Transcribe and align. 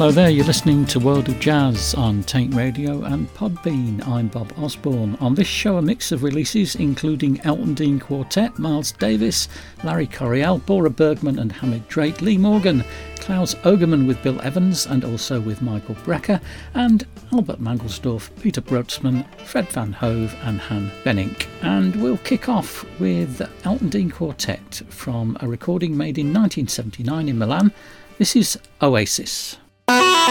Hello 0.00 0.10
there, 0.10 0.30
you're 0.30 0.46
listening 0.46 0.86
to 0.86 0.98
World 0.98 1.28
of 1.28 1.38
Jazz 1.40 1.92
on 1.92 2.22
Taint 2.22 2.54
Radio 2.54 3.04
and 3.04 3.28
Podbean. 3.34 4.02
I'm 4.08 4.28
Bob 4.28 4.50
Osborne. 4.56 5.14
On 5.20 5.34
this 5.34 5.46
show, 5.46 5.76
a 5.76 5.82
mix 5.82 6.10
of 6.10 6.22
releases 6.22 6.74
including 6.74 7.38
Elton 7.42 7.74
Dean 7.74 8.00
Quartet, 8.00 8.58
Miles 8.58 8.92
Davis, 8.92 9.48
Larry 9.84 10.06
Coryell, 10.06 10.56
Borah 10.64 10.88
Bergman 10.88 11.38
and 11.38 11.52
Hamid 11.52 11.86
Drake, 11.88 12.22
Lee 12.22 12.38
Morgan, 12.38 12.82
Claus 13.16 13.54
Ogerman 13.56 14.06
with 14.06 14.22
Bill 14.22 14.40
Evans 14.40 14.86
and 14.86 15.04
also 15.04 15.38
with 15.38 15.60
Michael 15.60 15.96
Brecker, 15.96 16.40
and 16.72 17.06
Albert 17.30 17.60
Mangelsdorff, 17.60 18.30
Peter 18.40 18.62
Brotzmann, 18.62 19.26
Fred 19.44 19.68
Van 19.68 19.92
Hove, 19.92 20.34
and 20.44 20.60
Han 20.60 20.90
Bennink. 21.04 21.46
And 21.60 21.94
we'll 21.96 22.16
kick 22.16 22.48
off 22.48 22.86
with 22.98 23.46
Elton 23.66 23.90
Dean 23.90 24.10
Quartet 24.10 24.80
from 24.88 25.36
a 25.42 25.46
recording 25.46 25.94
made 25.94 26.16
in 26.16 26.28
1979 26.28 27.28
in 27.28 27.36
Milan. 27.36 27.70
This 28.16 28.34
is 28.34 28.58
Oasis. 28.80 29.58
Música 29.90 30.30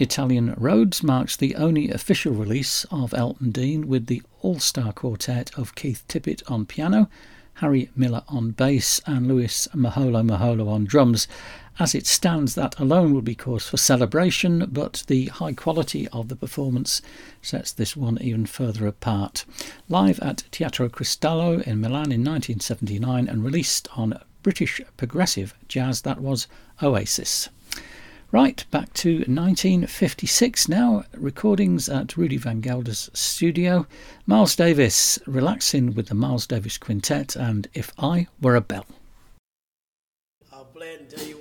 Italian 0.00 0.54
Roads 0.56 1.02
marks 1.02 1.36
the 1.36 1.56
only 1.56 1.90
official 1.90 2.32
release 2.32 2.86
of 2.88 3.12
Elton 3.12 3.50
Dean 3.50 3.88
with 3.88 4.06
the 4.06 4.22
all 4.42 4.60
star 4.60 4.92
quartet 4.92 5.50
of 5.58 5.74
Keith 5.74 6.04
Tippett 6.06 6.40
on 6.48 6.66
piano, 6.66 7.10
Harry 7.54 7.90
Miller 7.96 8.22
on 8.28 8.52
bass, 8.52 9.00
and 9.06 9.26
Louis 9.26 9.66
Moholo 9.74 10.24
Moholo 10.24 10.68
on 10.68 10.84
drums. 10.84 11.26
As 11.80 11.96
it 11.96 12.06
stands, 12.06 12.54
that 12.54 12.78
alone 12.78 13.12
would 13.12 13.24
be 13.24 13.34
cause 13.34 13.66
for 13.66 13.76
celebration, 13.76 14.68
but 14.70 15.02
the 15.08 15.26
high 15.26 15.54
quality 15.54 16.06
of 16.08 16.28
the 16.28 16.36
performance 16.36 17.02
sets 17.42 17.72
this 17.72 17.96
one 17.96 18.18
even 18.20 18.46
further 18.46 18.86
apart. 18.86 19.44
Live 19.88 20.20
at 20.20 20.44
Teatro 20.52 20.88
Cristallo 20.88 21.60
in 21.66 21.80
Milan 21.80 22.12
in 22.12 22.22
1979 22.22 23.26
and 23.26 23.42
released 23.44 23.88
on 23.96 24.20
British 24.44 24.80
progressive 24.96 25.54
jazz, 25.66 26.02
that 26.02 26.20
was 26.20 26.46
Oasis. 26.80 27.48
Right, 28.30 28.62
back 28.70 28.92
to 28.94 29.20
1956 29.20 30.68
now. 30.68 31.04
Recordings 31.16 31.88
at 31.88 32.14
Rudy 32.18 32.36
Van 32.36 32.60
Gelder's 32.60 33.08
studio. 33.14 33.86
Miles 34.26 34.54
Davis 34.54 35.18
relaxing 35.26 35.94
with 35.94 36.08
the 36.08 36.14
Miles 36.14 36.46
Davis 36.46 36.76
Quintet 36.76 37.36
and 37.36 37.68
If 37.72 37.90
I 37.98 38.26
Were 38.42 38.54
a 38.54 38.60
Bell. 38.60 38.84
I'll 40.52 40.68
you 41.26 41.37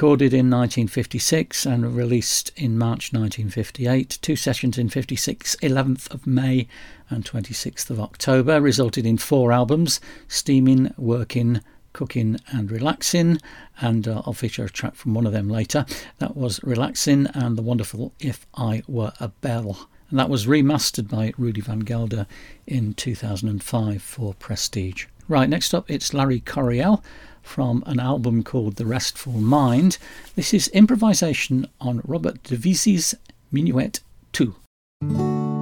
Recorded 0.00 0.32
in 0.32 0.48
1956 0.48 1.66
and 1.66 1.94
released 1.94 2.52
in 2.56 2.78
March 2.78 3.12
1958, 3.12 4.18
two 4.22 4.34
sessions 4.34 4.78
in 4.78 4.88
56, 4.88 5.56
11th 5.56 6.10
of 6.10 6.26
May 6.26 6.68
and 7.10 7.22
26th 7.22 7.90
of 7.90 8.00
October, 8.00 8.62
resulted 8.62 9.04
in 9.04 9.18
four 9.18 9.52
albums 9.52 10.00
Steaming, 10.26 10.94
Working, 10.96 11.60
Cooking 11.92 12.38
and 12.50 12.70
Relaxing, 12.70 13.40
and 13.82 14.08
uh, 14.08 14.22
I'll 14.24 14.32
feature 14.32 14.64
a 14.64 14.70
track 14.70 14.94
from 14.94 15.12
one 15.12 15.26
of 15.26 15.34
them 15.34 15.50
later. 15.50 15.84
That 16.16 16.34
was 16.34 16.62
Relaxing 16.62 17.26
and 17.34 17.58
the 17.58 17.62
wonderful 17.62 18.14
If 18.18 18.46
I 18.54 18.82
Were 18.88 19.12
a 19.20 19.28
Bell. 19.28 19.86
And 20.08 20.18
that 20.18 20.30
was 20.30 20.46
remastered 20.46 21.10
by 21.10 21.34
Rudy 21.36 21.60
Van 21.60 21.80
Gelder 21.80 22.26
in 22.66 22.94
2005 22.94 24.00
for 24.00 24.32
Prestige. 24.32 25.08
Right, 25.28 25.50
next 25.50 25.74
up 25.74 25.90
it's 25.90 26.14
Larry 26.14 26.40
Coryell 26.40 27.04
from 27.42 27.82
an 27.86 28.00
album 28.00 28.42
called 28.42 28.76
The 28.76 28.86
Restful 28.86 29.32
Mind. 29.32 29.98
This 30.34 30.54
is 30.54 30.68
improvisation 30.68 31.66
on 31.80 32.00
Robert 32.04 32.42
de 32.44 32.56
Visée's 32.56 33.14
Minuet 33.52 34.00
2. 34.32 35.59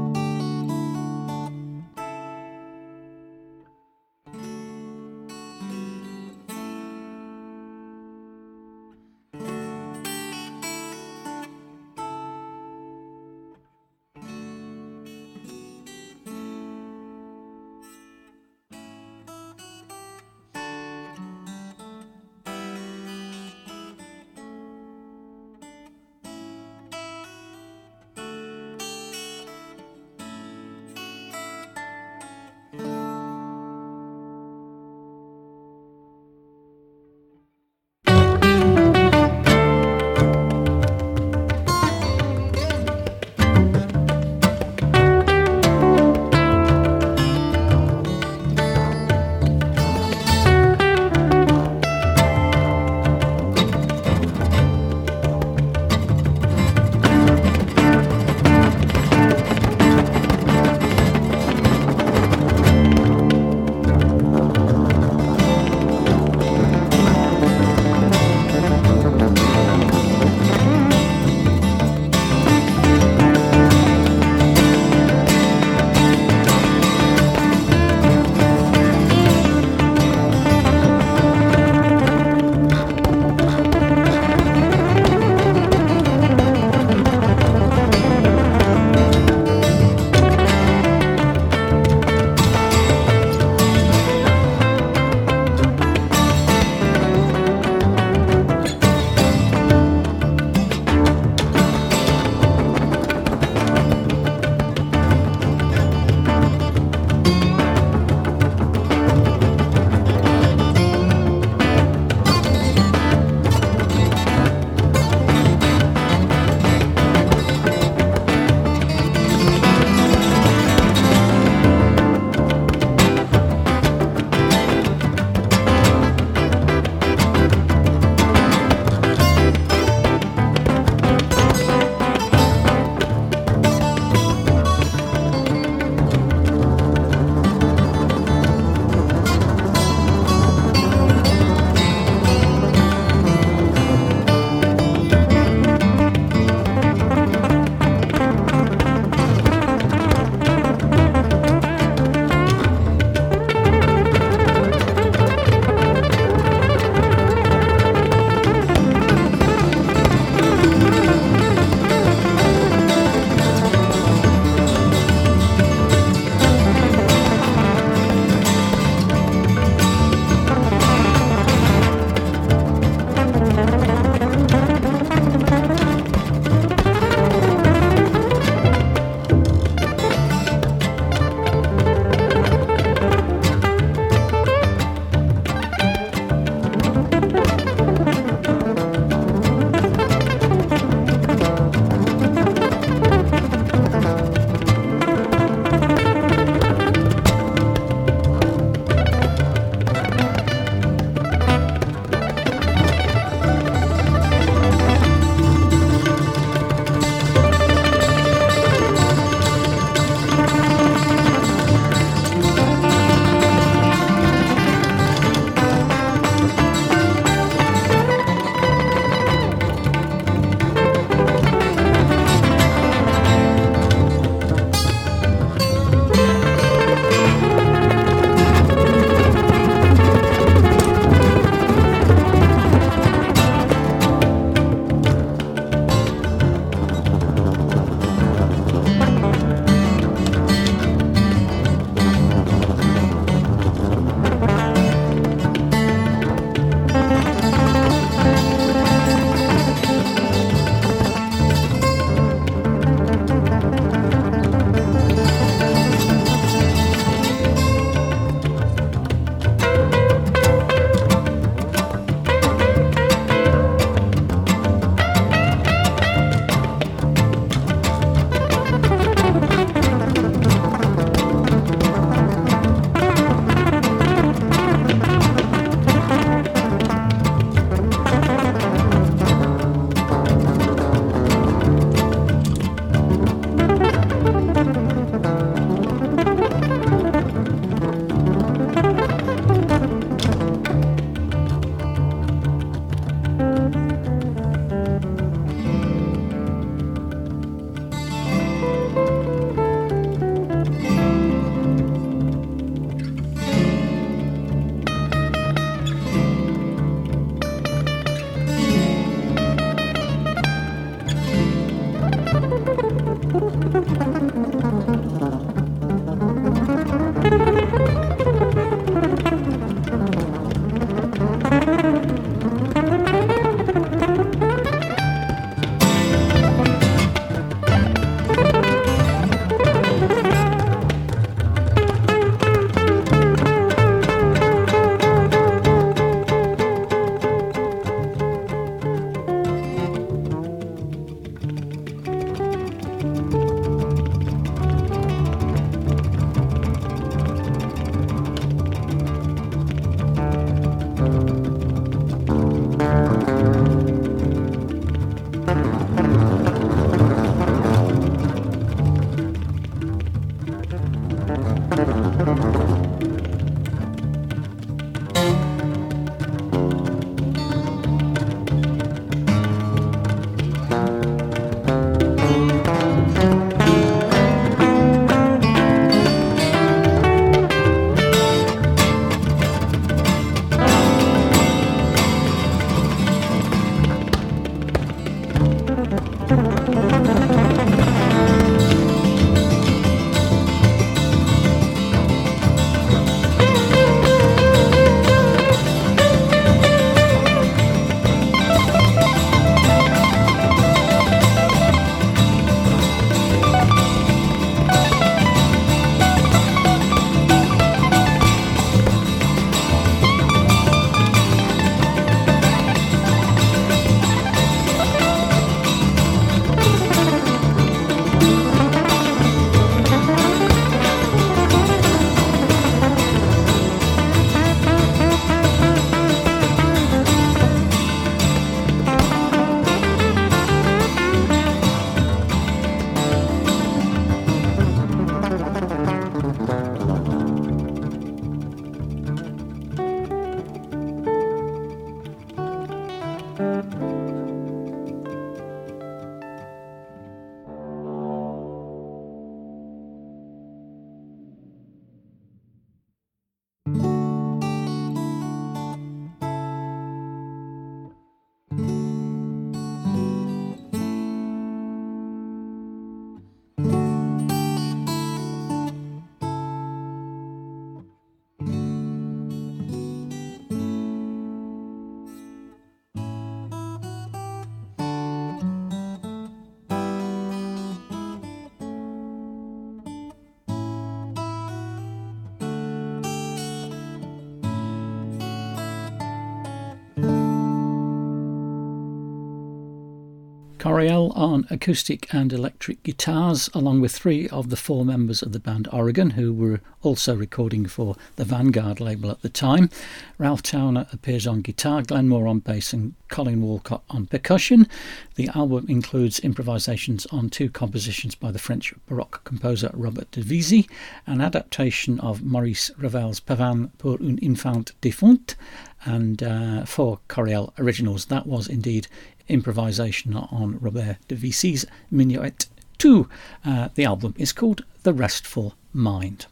On 491.39 491.47
acoustic 491.51 492.13
and 492.13 492.33
electric 492.33 492.83
guitars, 492.83 493.49
along 493.55 493.81
with 493.81 493.93
three 493.93 494.29
of 494.31 494.51
the 494.51 494.57
four 494.57 494.85
members 494.85 495.23
of 495.23 495.31
the 495.31 495.39
band 495.39 495.69
Oregon, 495.73 496.11
who 496.11 496.35
were 496.35 496.61
also 496.83 497.15
recording 497.15 497.67
for 497.67 497.95
the 498.17 498.25
Vanguard 498.25 498.81
label 498.81 499.09
at 499.09 499.23
the 499.23 499.29
time. 499.29 499.71
Ralph 500.19 500.43
Towner 500.43 500.89
appears 500.93 501.29
on 501.29 501.43
guitar, 501.43 501.83
Glenn 501.83 502.09
Moore 502.09 502.27
on 502.27 502.41
bass, 502.41 502.73
and 502.73 502.95
Collin 503.07 503.41
Walcott 503.41 503.85
on 503.89 504.07
percussion. 504.07 504.67
The 505.15 505.29
album 505.29 505.67
includes 505.69 506.19
improvisations 506.19 507.07
on 507.07 507.31
two 507.31 507.51
compositions 507.51 508.17
by 508.17 508.33
the 508.33 508.41
French 508.41 508.75
Baroque 508.89 509.23
composer 509.23 509.71
Robert 509.75 510.11
de 510.11 510.23
Visée, 510.23 510.69
an 511.07 511.21
adaptation 511.21 512.01
of 512.01 512.25
Maurice 512.25 512.73
Ravel's 512.77 513.21
Pavane 513.21 513.71
pour 513.79 513.99
une 514.01 514.19
infante 514.21 514.73
défunte, 514.83 515.37
and 515.85 516.21
uh, 516.23 516.65
four 516.65 516.99
Coryell 517.07 517.53
originals. 517.59 518.07
That 518.07 518.27
was 518.27 518.49
indeed 518.49 518.89
improvisation 519.29 520.15
on 520.15 520.59
Robert 520.61 520.97
de 521.09 521.17
Visée's 521.17 521.65
Minuet 521.91 522.47
2. 522.79 523.09
Uh, 523.45 523.69
the 523.75 523.85
album 523.85 524.15
is 524.17 524.33
called 524.33 524.65
The 524.83 524.93
Restful 524.93 525.55
Mind. 525.73 526.27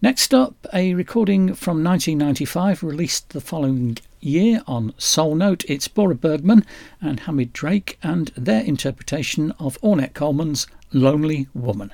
Next 0.00 0.32
up, 0.32 0.54
a 0.72 0.94
recording 0.94 1.54
from 1.54 1.82
1995 1.82 2.82
released 2.82 3.30
the 3.30 3.40
following 3.40 3.98
year 4.20 4.62
on 4.66 4.94
Soul 4.96 5.34
Note. 5.34 5.64
It's 5.68 5.88
Borah 5.88 6.14
Bergman 6.14 6.64
and 7.00 7.20
Hamid 7.20 7.52
Drake 7.52 7.98
and 8.02 8.28
their 8.36 8.62
interpretation 8.62 9.52
of 9.58 9.80
Ornette 9.80 10.14
Coleman's 10.14 10.66
Lonely 10.92 11.48
Woman. 11.52 11.92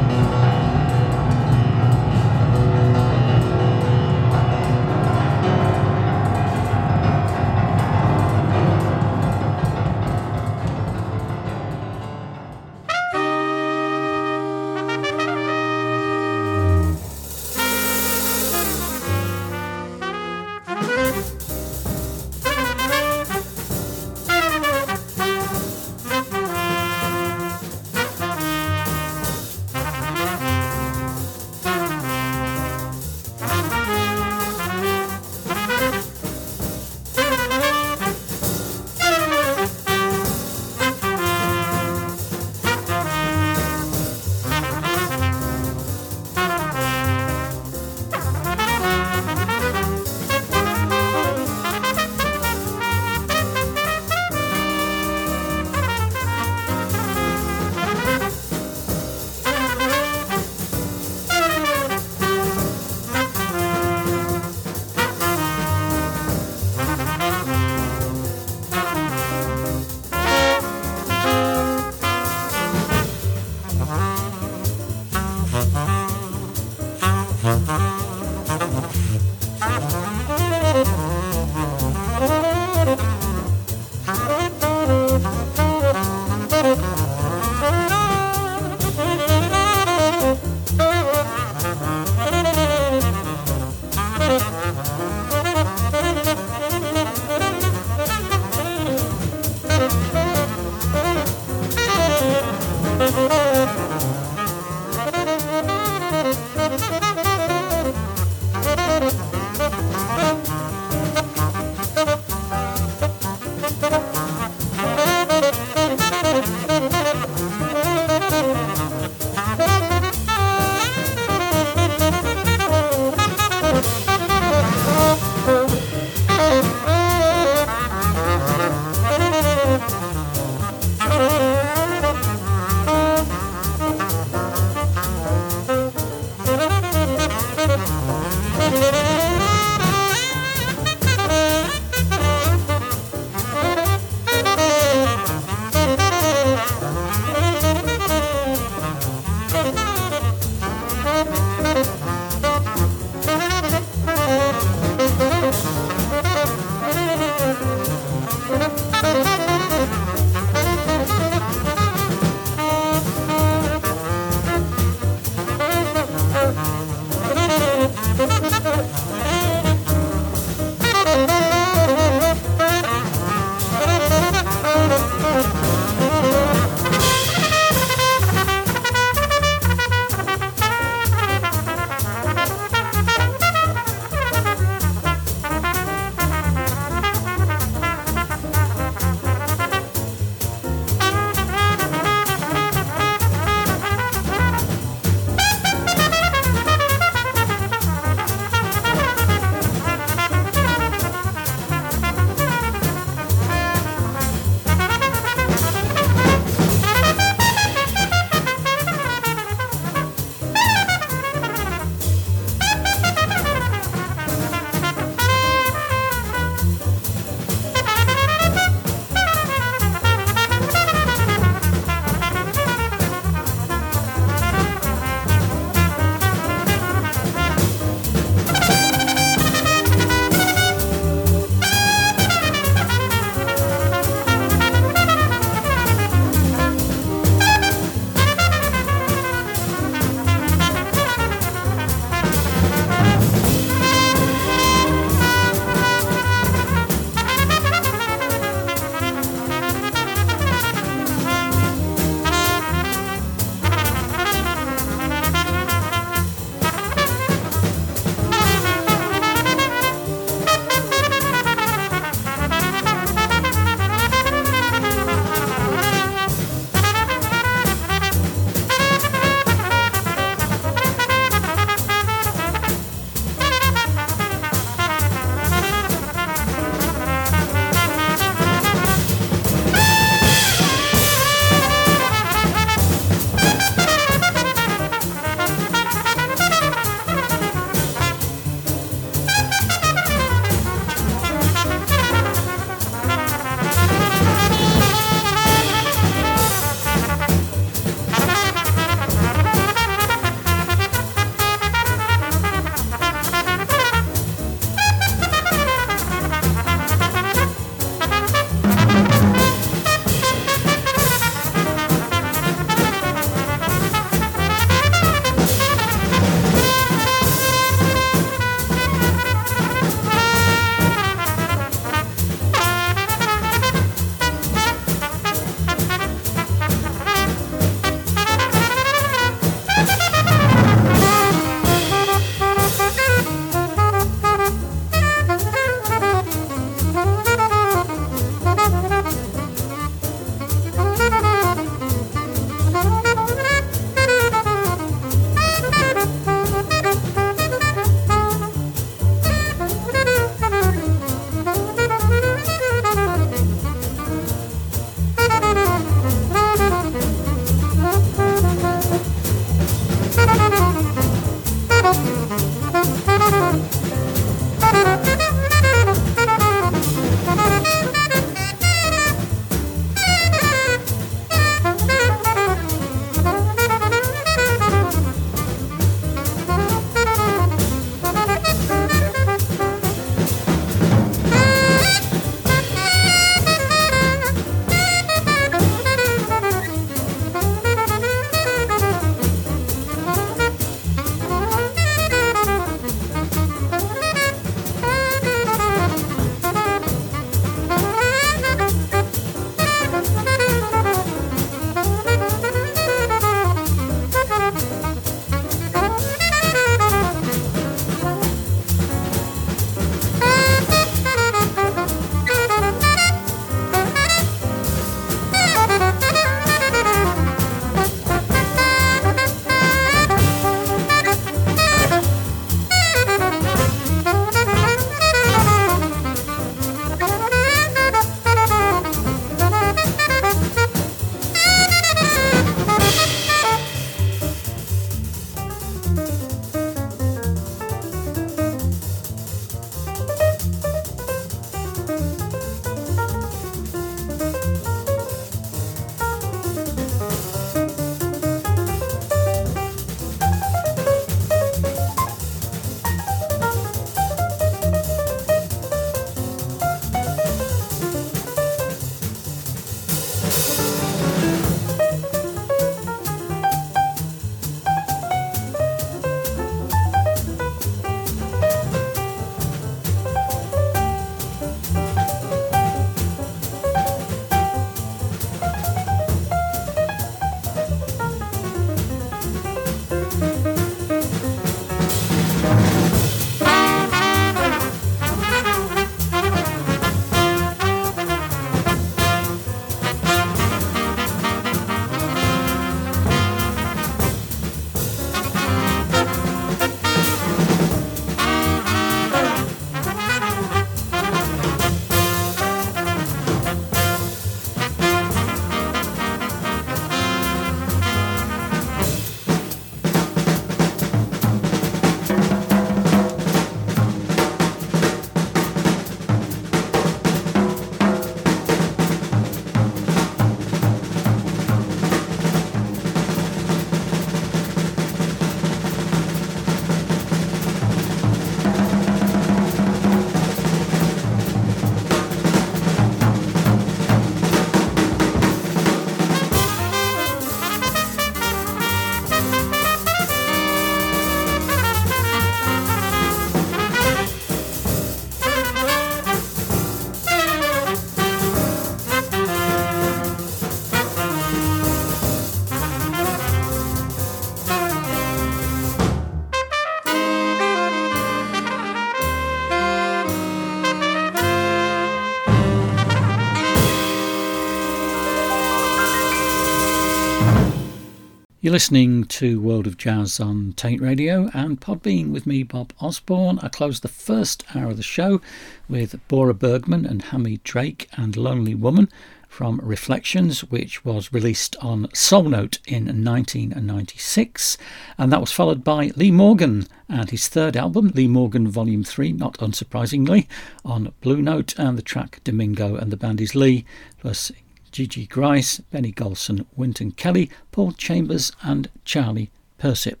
You're 568.44 568.52
listening 568.52 569.04
to 569.04 569.40
World 569.40 569.66
of 569.66 569.78
Jazz 569.78 570.20
on 570.20 570.52
Taint 570.52 570.82
Radio 570.82 571.30
and 571.32 571.58
Podbean 571.58 572.10
with 572.10 572.26
me, 572.26 572.42
Bob 572.42 572.74
Osborne. 572.78 573.38
I 573.38 573.48
closed 573.48 573.80
the 573.80 573.88
first 573.88 574.44
hour 574.54 574.72
of 574.72 574.76
the 574.76 574.82
show 574.82 575.22
with 575.66 575.98
Borah 576.08 576.34
Bergman 576.34 576.84
and 576.84 577.00
Hamid 577.04 577.42
Drake 577.42 577.88
and 577.96 578.14
Lonely 578.18 578.54
Woman 578.54 578.90
from 579.30 579.62
Reflections, 579.62 580.42
which 580.50 580.84
was 580.84 581.10
released 581.10 581.56
on 581.62 581.88
Soul 581.94 582.24
Note 582.24 582.58
in 582.66 582.84
1996. 582.84 584.58
And 584.98 585.10
that 585.10 585.22
was 585.22 585.32
followed 585.32 585.64
by 585.64 585.92
Lee 585.96 586.10
Morgan 586.10 586.66
and 586.86 587.08
his 587.08 587.28
third 587.28 587.56
album, 587.56 587.92
Lee 587.94 588.08
Morgan 588.08 588.46
Volume 588.46 588.84
3, 588.84 589.12
not 589.12 589.38
unsurprisingly, 589.38 590.26
on 590.66 590.92
Blue 591.00 591.22
Note, 591.22 591.58
and 591.58 591.78
the 591.78 591.82
track 591.82 592.20
Domingo 592.24 592.76
and 592.76 592.92
the 592.92 592.98
band 592.98 593.22
is 593.22 593.34
Lee, 593.34 593.64
plus 594.00 594.30
Gigi 594.74 595.06
Gryce, 595.06 595.60
Benny 595.60 595.92
Golson, 595.92 596.46
Wynton 596.56 596.90
Kelly, 596.90 597.30
Paul 597.52 597.70
Chambers, 597.70 598.32
and 598.42 598.68
Charlie 598.84 599.30
Persip. 599.56 600.00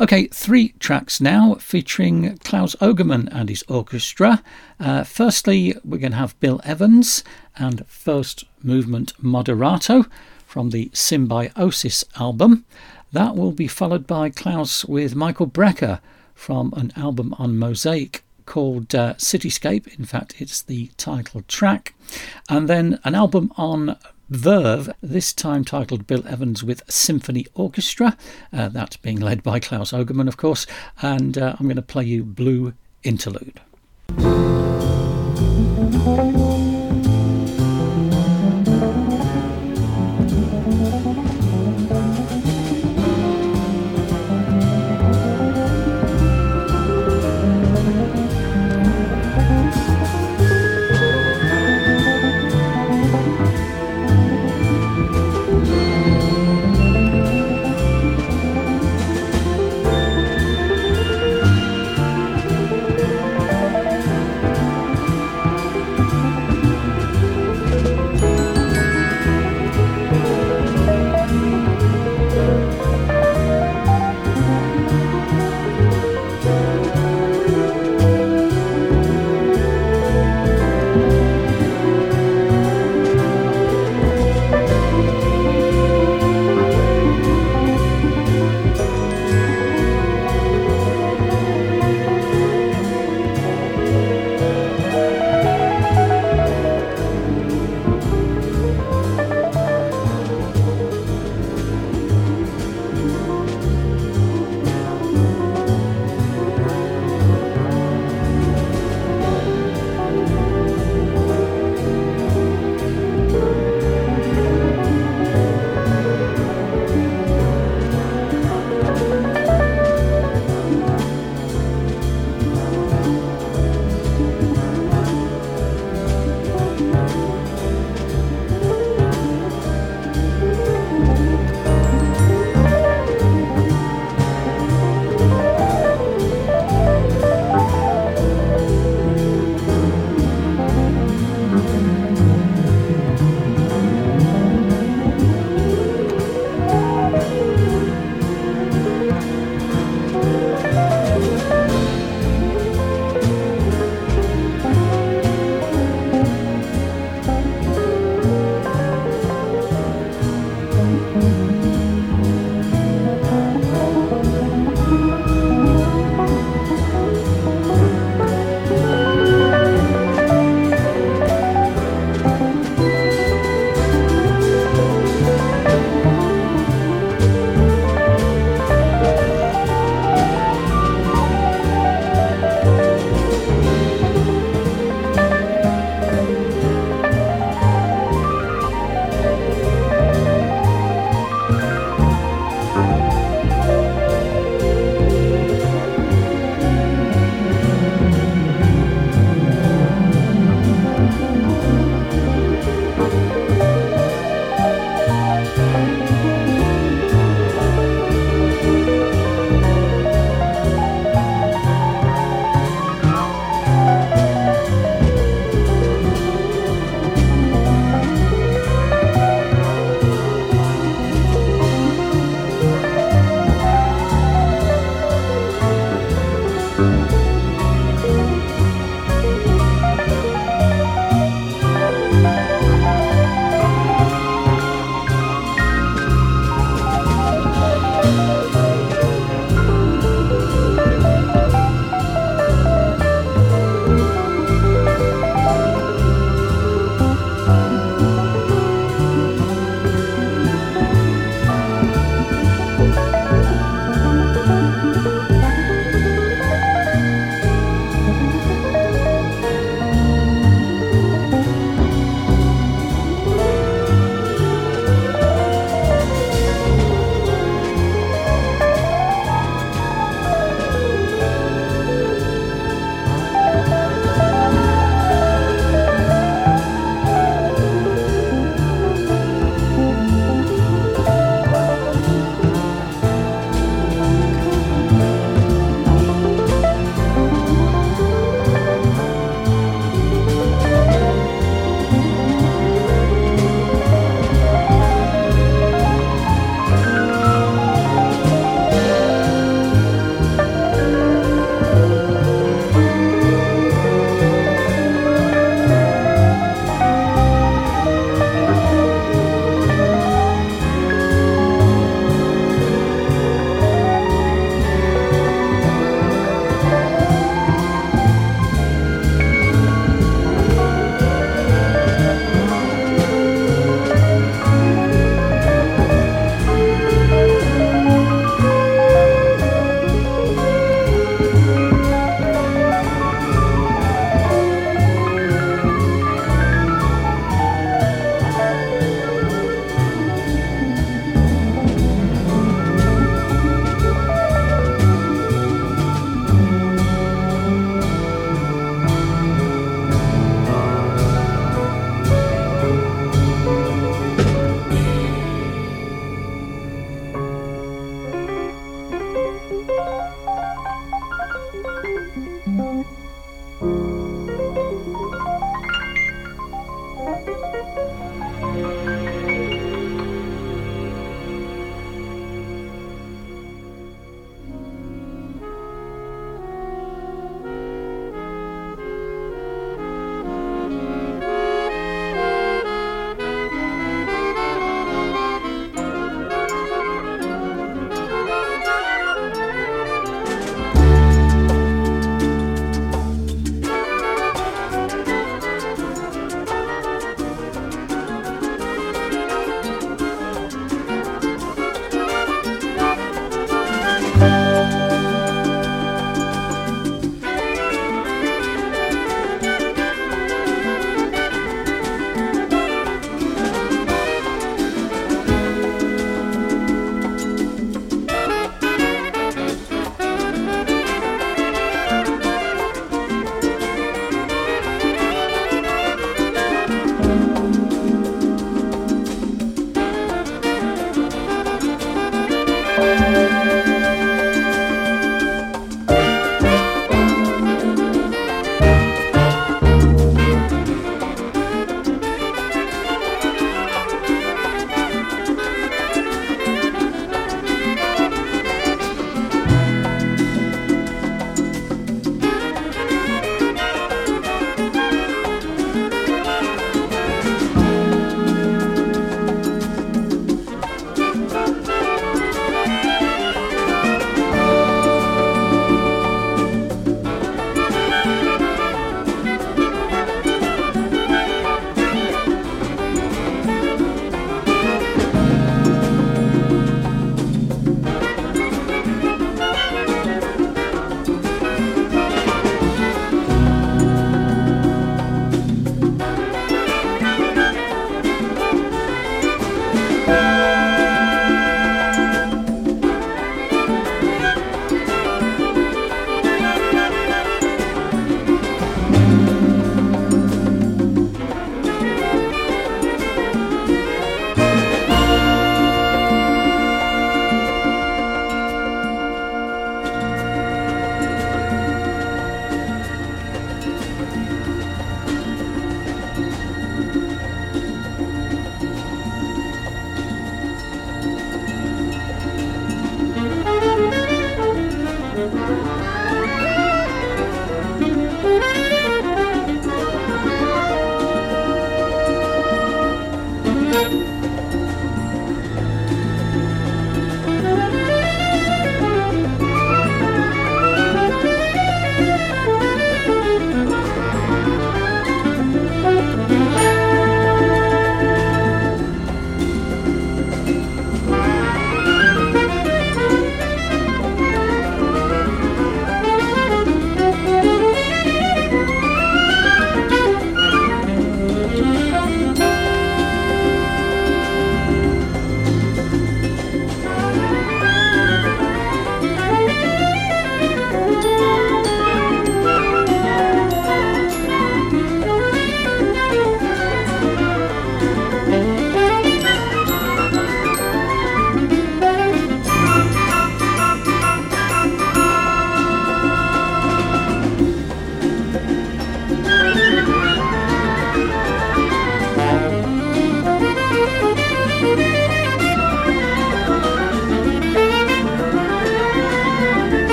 Okay, 0.00 0.26
three 0.26 0.70
tracks 0.80 1.20
now 1.20 1.54
featuring 1.60 2.36
Claus 2.38 2.74
Ogerman 2.80 3.28
and 3.30 3.48
his 3.48 3.62
orchestra. 3.68 4.42
Uh, 4.80 5.04
firstly, 5.04 5.76
we're 5.84 5.98
going 5.98 6.10
to 6.10 6.18
have 6.18 6.38
Bill 6.40 6.60
Evans 6.64 7.22
and 7.56 7.86
First 7.86 8.46
Movement 8.64 9.12
Moderato 9.22 10.10
from 10.44 10.70
the 10.70 10.90
Symbiosis 10.92 12.04
album. 12.18 12.64
That 13.12 13.36
will 13.36 13.52
be 13.52 13.68
followed 13.68 14.08
by 14.08 14.30
Claus 14.30 14.84
with 14.86 15.14
Michael 15.14 15.46
Brecker 15.46 16.00
from 16.34 16.74
an 16.76 16.92
album 16.96 17.32
on 17.38 17.56
Mosaic 17.56 18.24
called 18.50 18.92
uh, 18.96 19.14
Cityscape. 19.14 19.96
In 19.96 20.04
fact, 20.04 20.40
it's 20.40 20.60
the 20.60 20.90
title 20.96 21.42
track. 21.46 21.94
And 22.48 22.68
then 22.68 22.98
an 23.04 23.14
album 23.14 23.52
on 23.56 23.96
Verve, 24.28 24.90
this 25.00 25.32
time 25.32 25.64
titled 25.64 26.08
Bill 26.08 26.26
Evans 26.26 26.64
with 26.64 26.82
Symphony 26.90 27.46
Orchestra. 27.54 28.16
Uh, 28.52 28.68
that's 28.68 28.96
being 28.96 29.20
led 29.20 29.44
by 29.44 29.60
Claus 29.60 29.92
Ogerman, 29.92 30.26
of 30.26 30.36
course. 30.36 30.66
And 31.00 31.38
uh, 31.38 31.54
I'm 31.60 31.66
going 31.66 31.76
to 31.76 31.82
play 31.82 32.04
you 32.04 32.24
Blue 32.24 32.74
Interlude. 33.04 33.60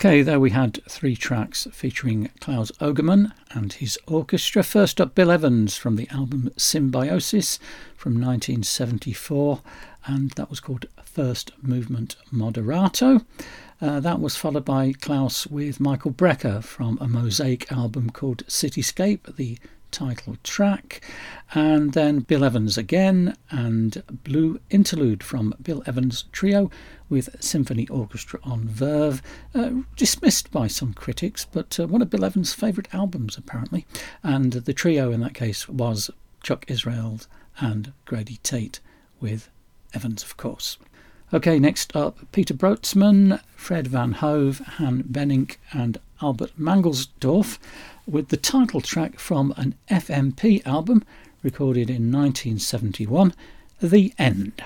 Okay, 0.00 0.22
there 0.22 0.40
we 0.40 0.48
had 0.48 0.82
three 0.88 1.14
tracks 1.14 1.68
featuring 1.72 2.30
Claus 2.40 2.72
Ogerman 2.80 3.32
and 3.50 3.70
his 3.70 3.98
orchestra. 4.06 4.62
First 4.62 4.98
up, 4.98 5.14
Bill 5.14 5.30
Evans 5.30 5.76
from 5.76 5.96
the 5.96 6.08
album 6.08 6.50
Symbiosis 6.56 7.58
from 7.96 8.14
1974, 8.14 9.60
and 10.06 10.30
that 10.30 10.48
was 10.48 10.58
called 10.58 10.86
First 11.04 11.52
Movement 11.60 12.16
Moderato. 12.32 13.26
Uh, 13.78 14.00
that 14.00 14.20
was 14.20 14.36
followed 14.36 14.64
by 14.64 14.94
Claus 15.02 15.46
with 15.48 15.80
Michael 15.80 16.12
Brecker 16.12 16.64
from 16.64 16.96
a 16.98 17.06
Mosaic 17.06 17.70
album 17.70 18.08
called 18.08 18.46
Cityscape, 18.46 19.36
the 19.36 19.58
title 19.90 20.36
track, 20.42 21.00
and 21.54 21.92
then 21.92 22.20
Bill 22.20 22.44
Evans 22.44 22.78
again, 22.78 23.36
and 23.50 24.02
Blue 24.24 24.60
Interlude 24.70 25.22
from 25.22 25.54
Bill 25.62 25.82
Evans 25.86 26.24
Trio 26.32 26.70
with 27.08 27.34
Symphony 27.42 27.88
Orchestra 27.88 28.40
on 28.42 28.68
Verve. 28.68 29.22
Uh, 29.54 29.70
dismissed 29.96 30.50
by 30.50 30.66
some 30.66 30.94
critics, 30.94 31.46
but 31.50 31.78
uh, 31.78 31.86
one 31.86 32.02
of 32.02 32.10
Bill 32.10 32.24
Evans' 32.24 32.54
favourite 32.54 32.94
albums, 32.94 33.36
apparently. 33.36 33.86
And 34.22 34.52
the 34.52 34.74
trio 34.74 35.10
in 35.10 35.20
that 35.20 35.34
case 35.34 35.68
was 35.68 36.10
Chuck 36.42 36.64
Israels 36.68 37.28
and 37.58 37.92
Grady 38.04 38.38
Tate, 38.42 38.80
with 39.20 39.50
Evans, 39.92 40.22
of 40.22 40.36
course. 40.36 40.78
Okay, 41.32 41.60
next 41.60 41.94
up 41.94 42.18
Peter 42.32 42.54
Brötzmann, 42.54 43.40
Fred 43.54 43.86
Van 43.86 44.12
Hove, 44.12 44.58
Han 44.58 45.04
Bennink, 45.04 45.58
and 45.72 45.98
Albert 46.22 46.58
Mangelsdorff 46.58 47.58
with 48.06 48.28
the 48.28 48.36
title 48.36 48.80
track 48.80 49.18
from 49.18 49.54
an 49.56 49.74
FMP 49.90 50.66
album 50.66 51.04
recorded 51.42 51.88
in 51.88 52.12
1971, 52.12 53.34
The 53.80 54.12
End. 54.18 54.62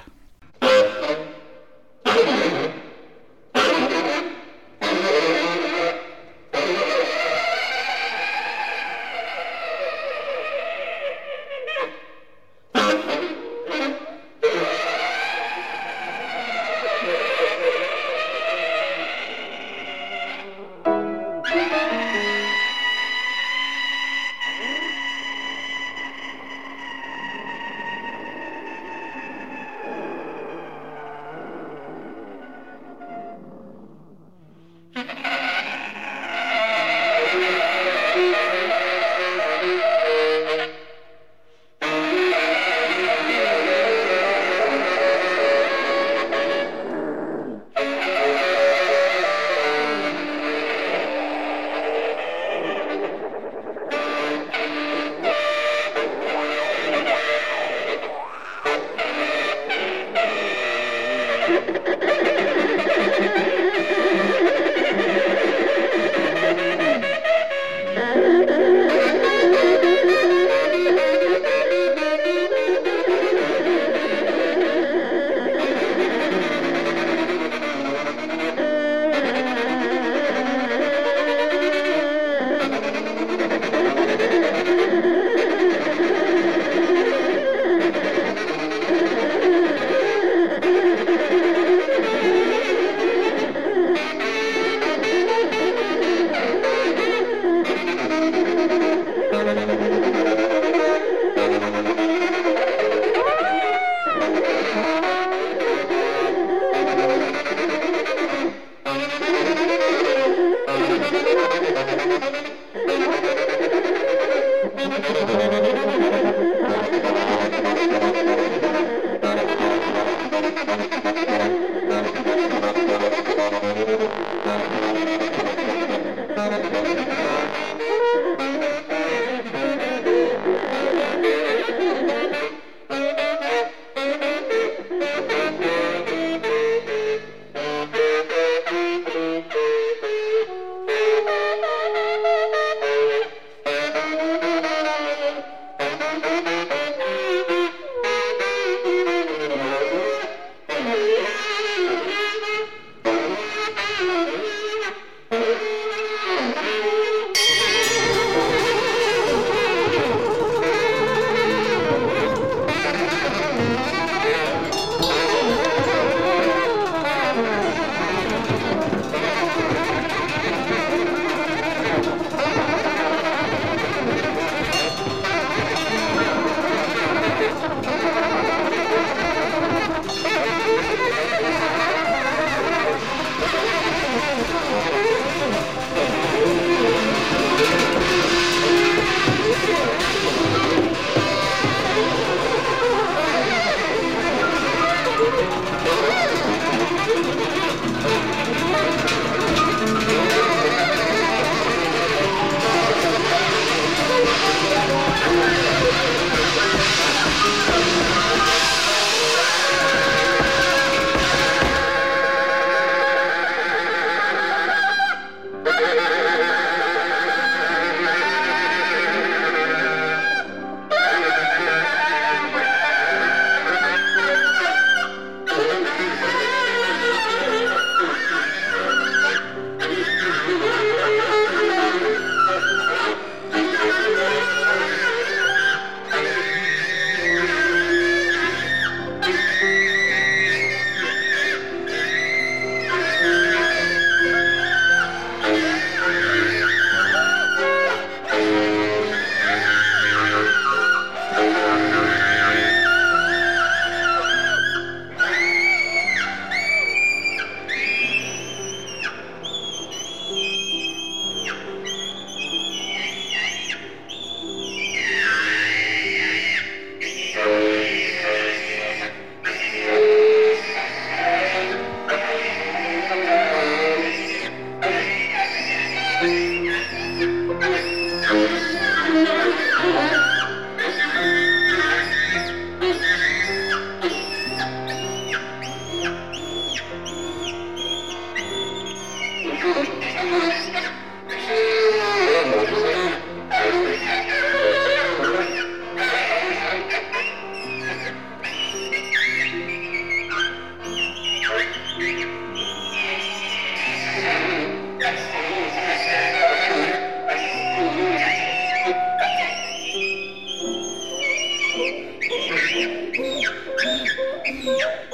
Yeah. 314.65 315.14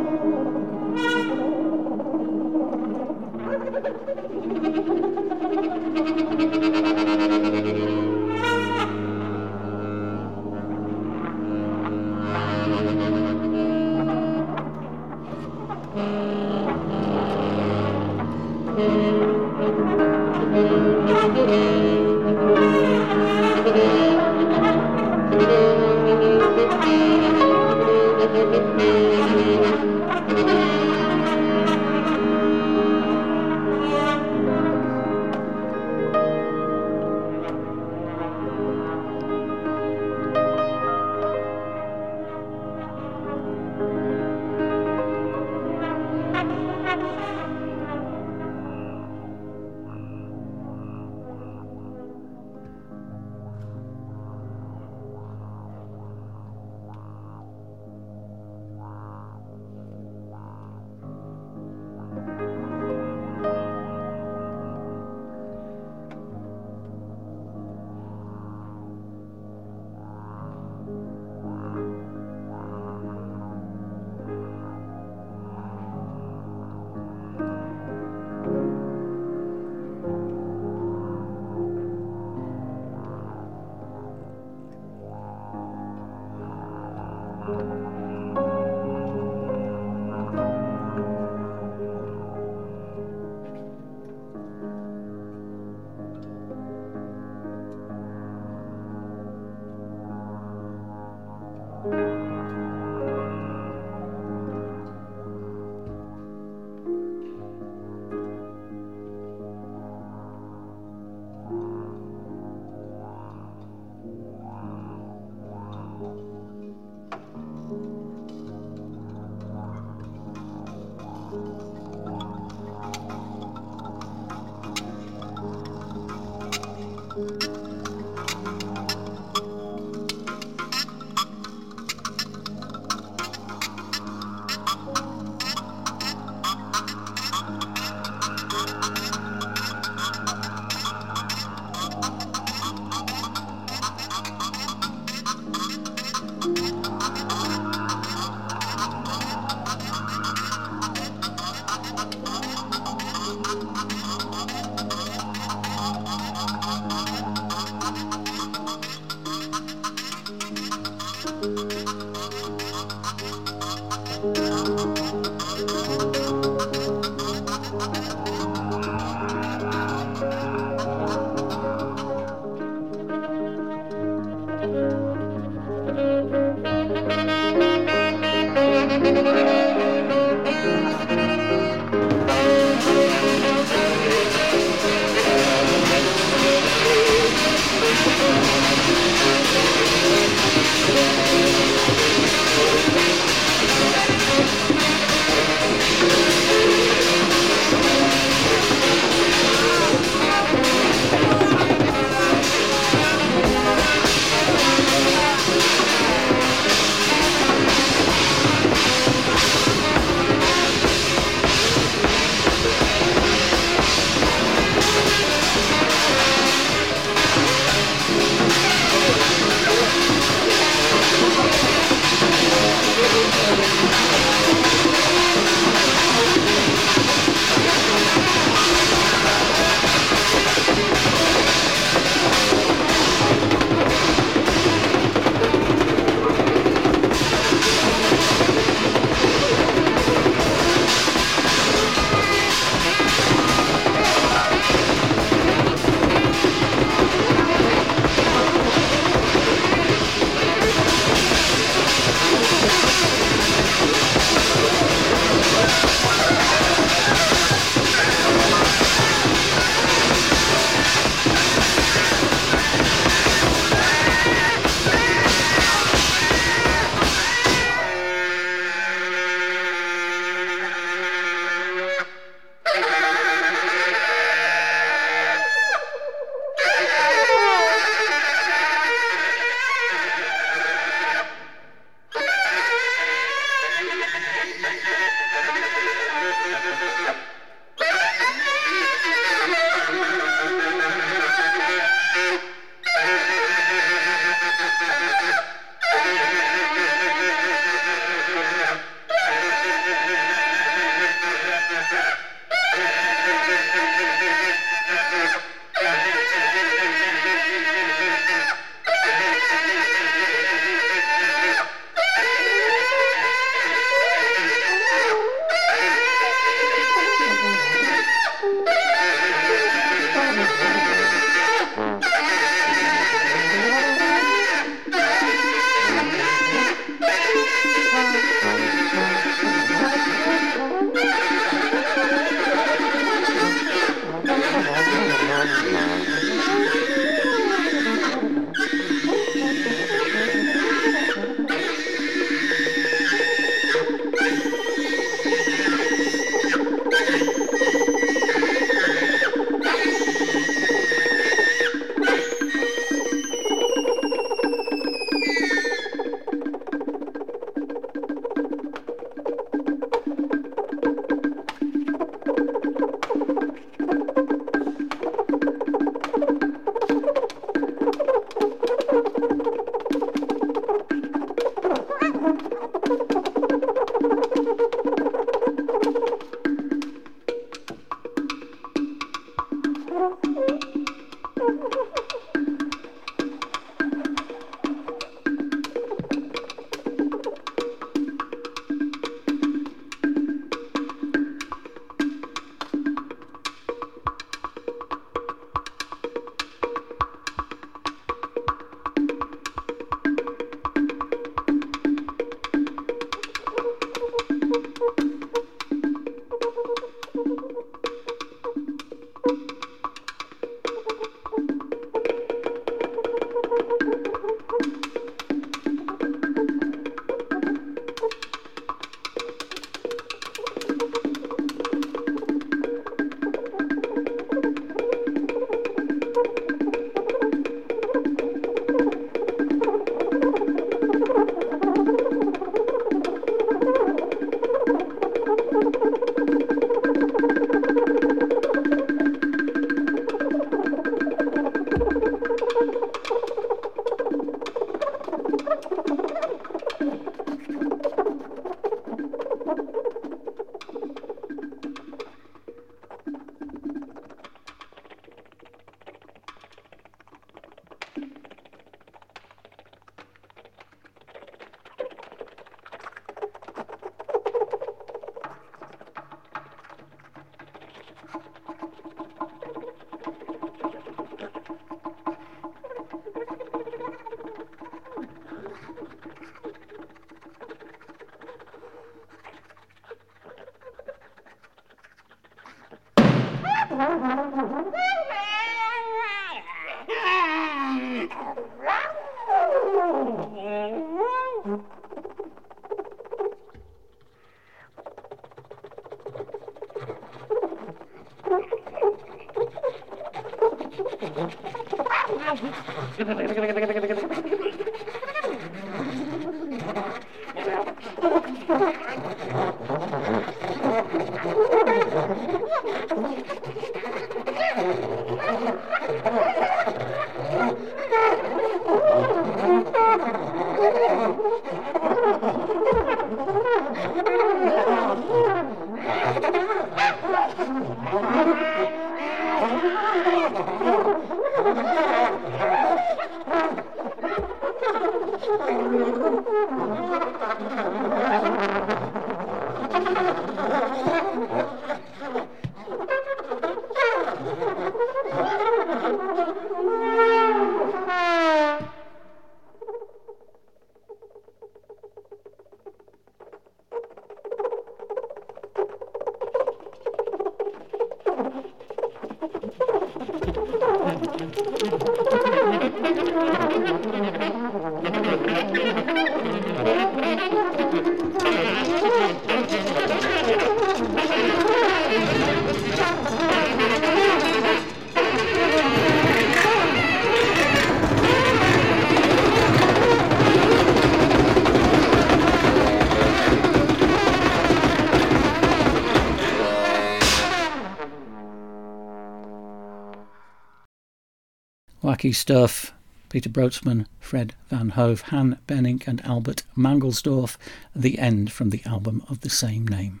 Wacky 592.10 592.14
stuff. 592.14 592.72
Peter 593.08 593.28
Brötzmann, 593.28 593.86
Fred 594.00 594.34
Van 594.50 594.70
Hove, 594.70 595.00
Han 595.02 595.38
Bennink, 595.46 595.86
and 595.86 596.04
Albert 596.04 596.42
Mangelsdorff. 596.56 597.36
The 597.74 597.98
end 597.98 598.32
from 598.32 598.50
the 598.50 598.62
album 598.64 599.02
of 599.08 599.20
the 599.20 599.30
same 599.30 599.66
name. 599.66 600.00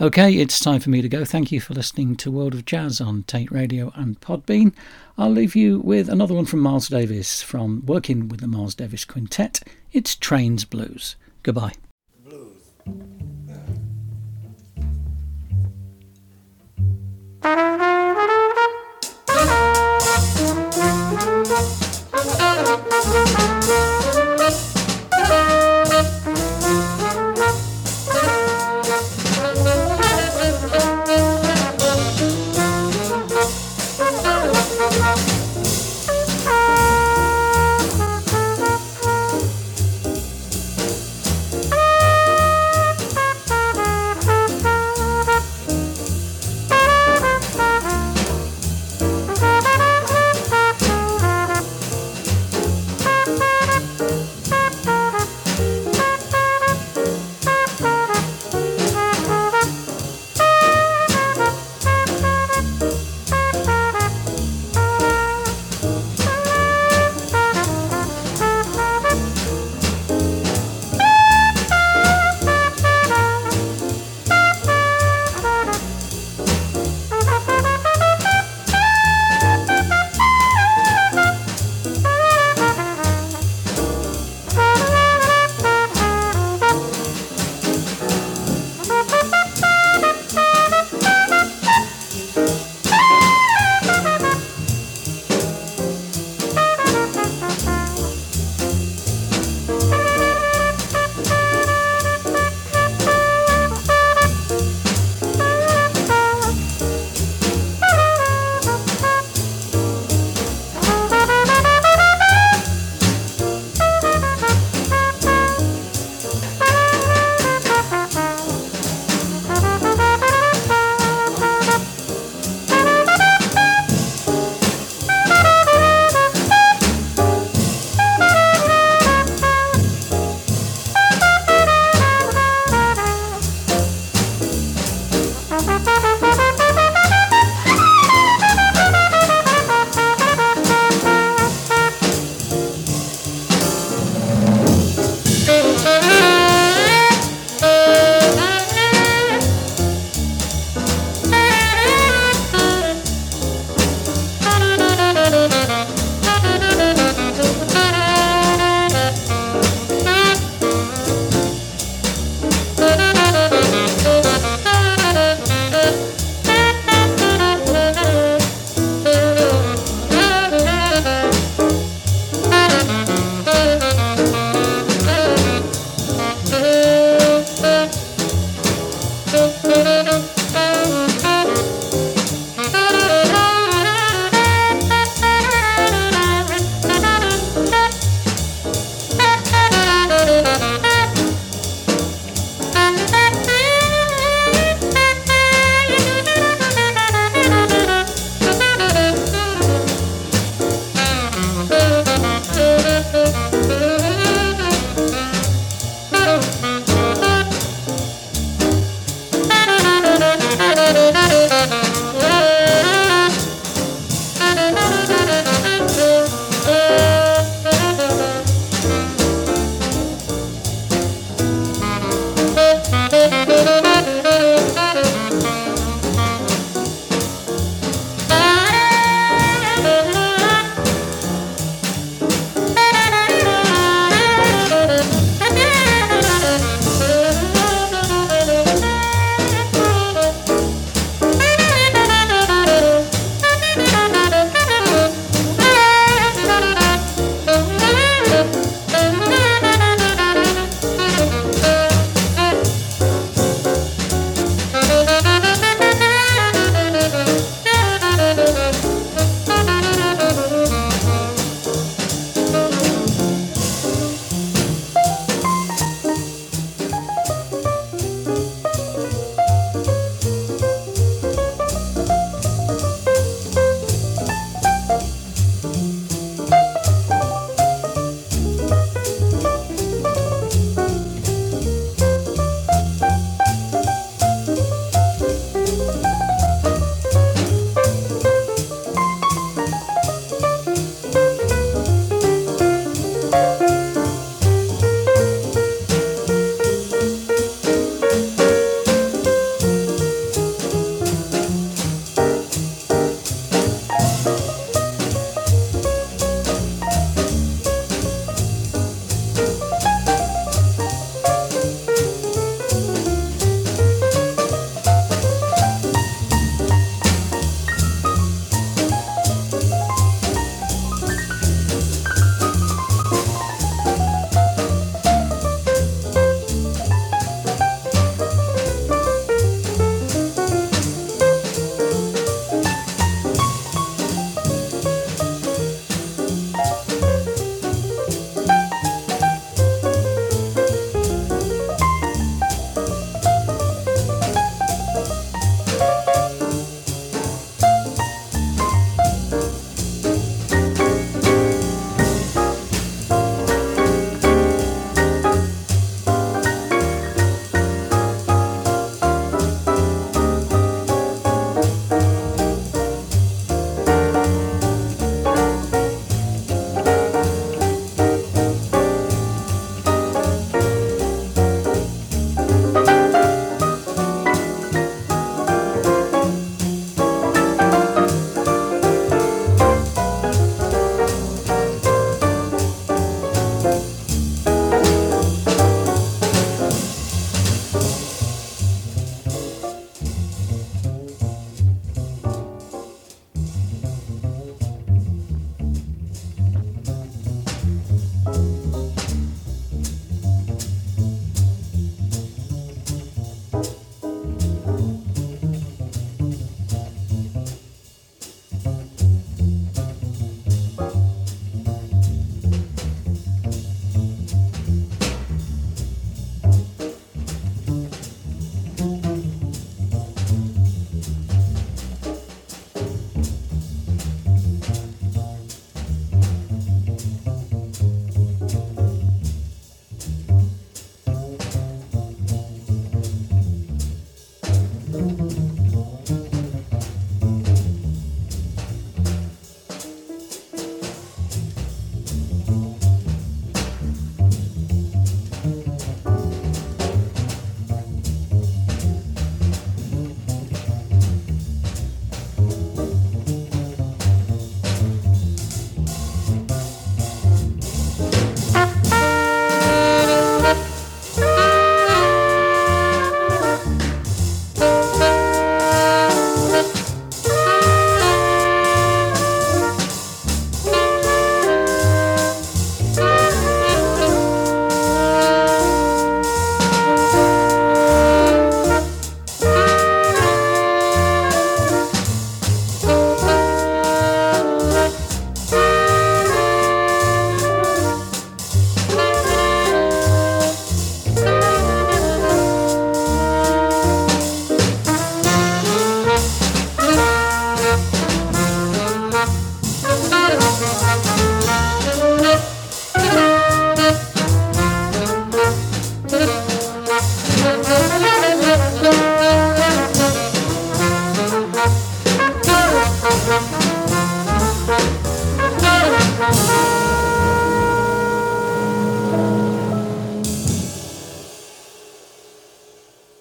Okay, 0.00 0.34
it's 0.34 0.58
time 0.60 0.80
for 0.80 0.90
me 0.90 1.02
to 1.02 1.08
go. 1.08 1.24
Thank 1.24 1.52
you 1.52 1.60
for 1.60 1.74
listening 1.74 2.16
to 2.16 2.30
World 2.30 2.54
of 2.54 2.64
Jazz 2.64 3.00
on 3.00 3.24
Tate 3.24 3.50
Radio 3.50 3.92
and 3.94 4.20
Podbean. 4.20 4.72
I'll 5.18 5.30
leave 5.30 5.54
you 5.54 5.80
with 5.80 6.08
another 6.08 6.34
one 6.34 6.46
from 6.46 6.60
Miles 6.60 6.88
Davis 6.88 7.42
from 7.42 7.84
working 7.86 8.28
with 8.28 8.40
the 8.40 8.48
Miles 8.48 8.74
Davis 8.74 9.04
Quintet. 9.04 9.62
It's 9.92 10.14
Trane's 10.16 10.64
Blues. 10.64 11.16
Goodbye. 11.42 11.72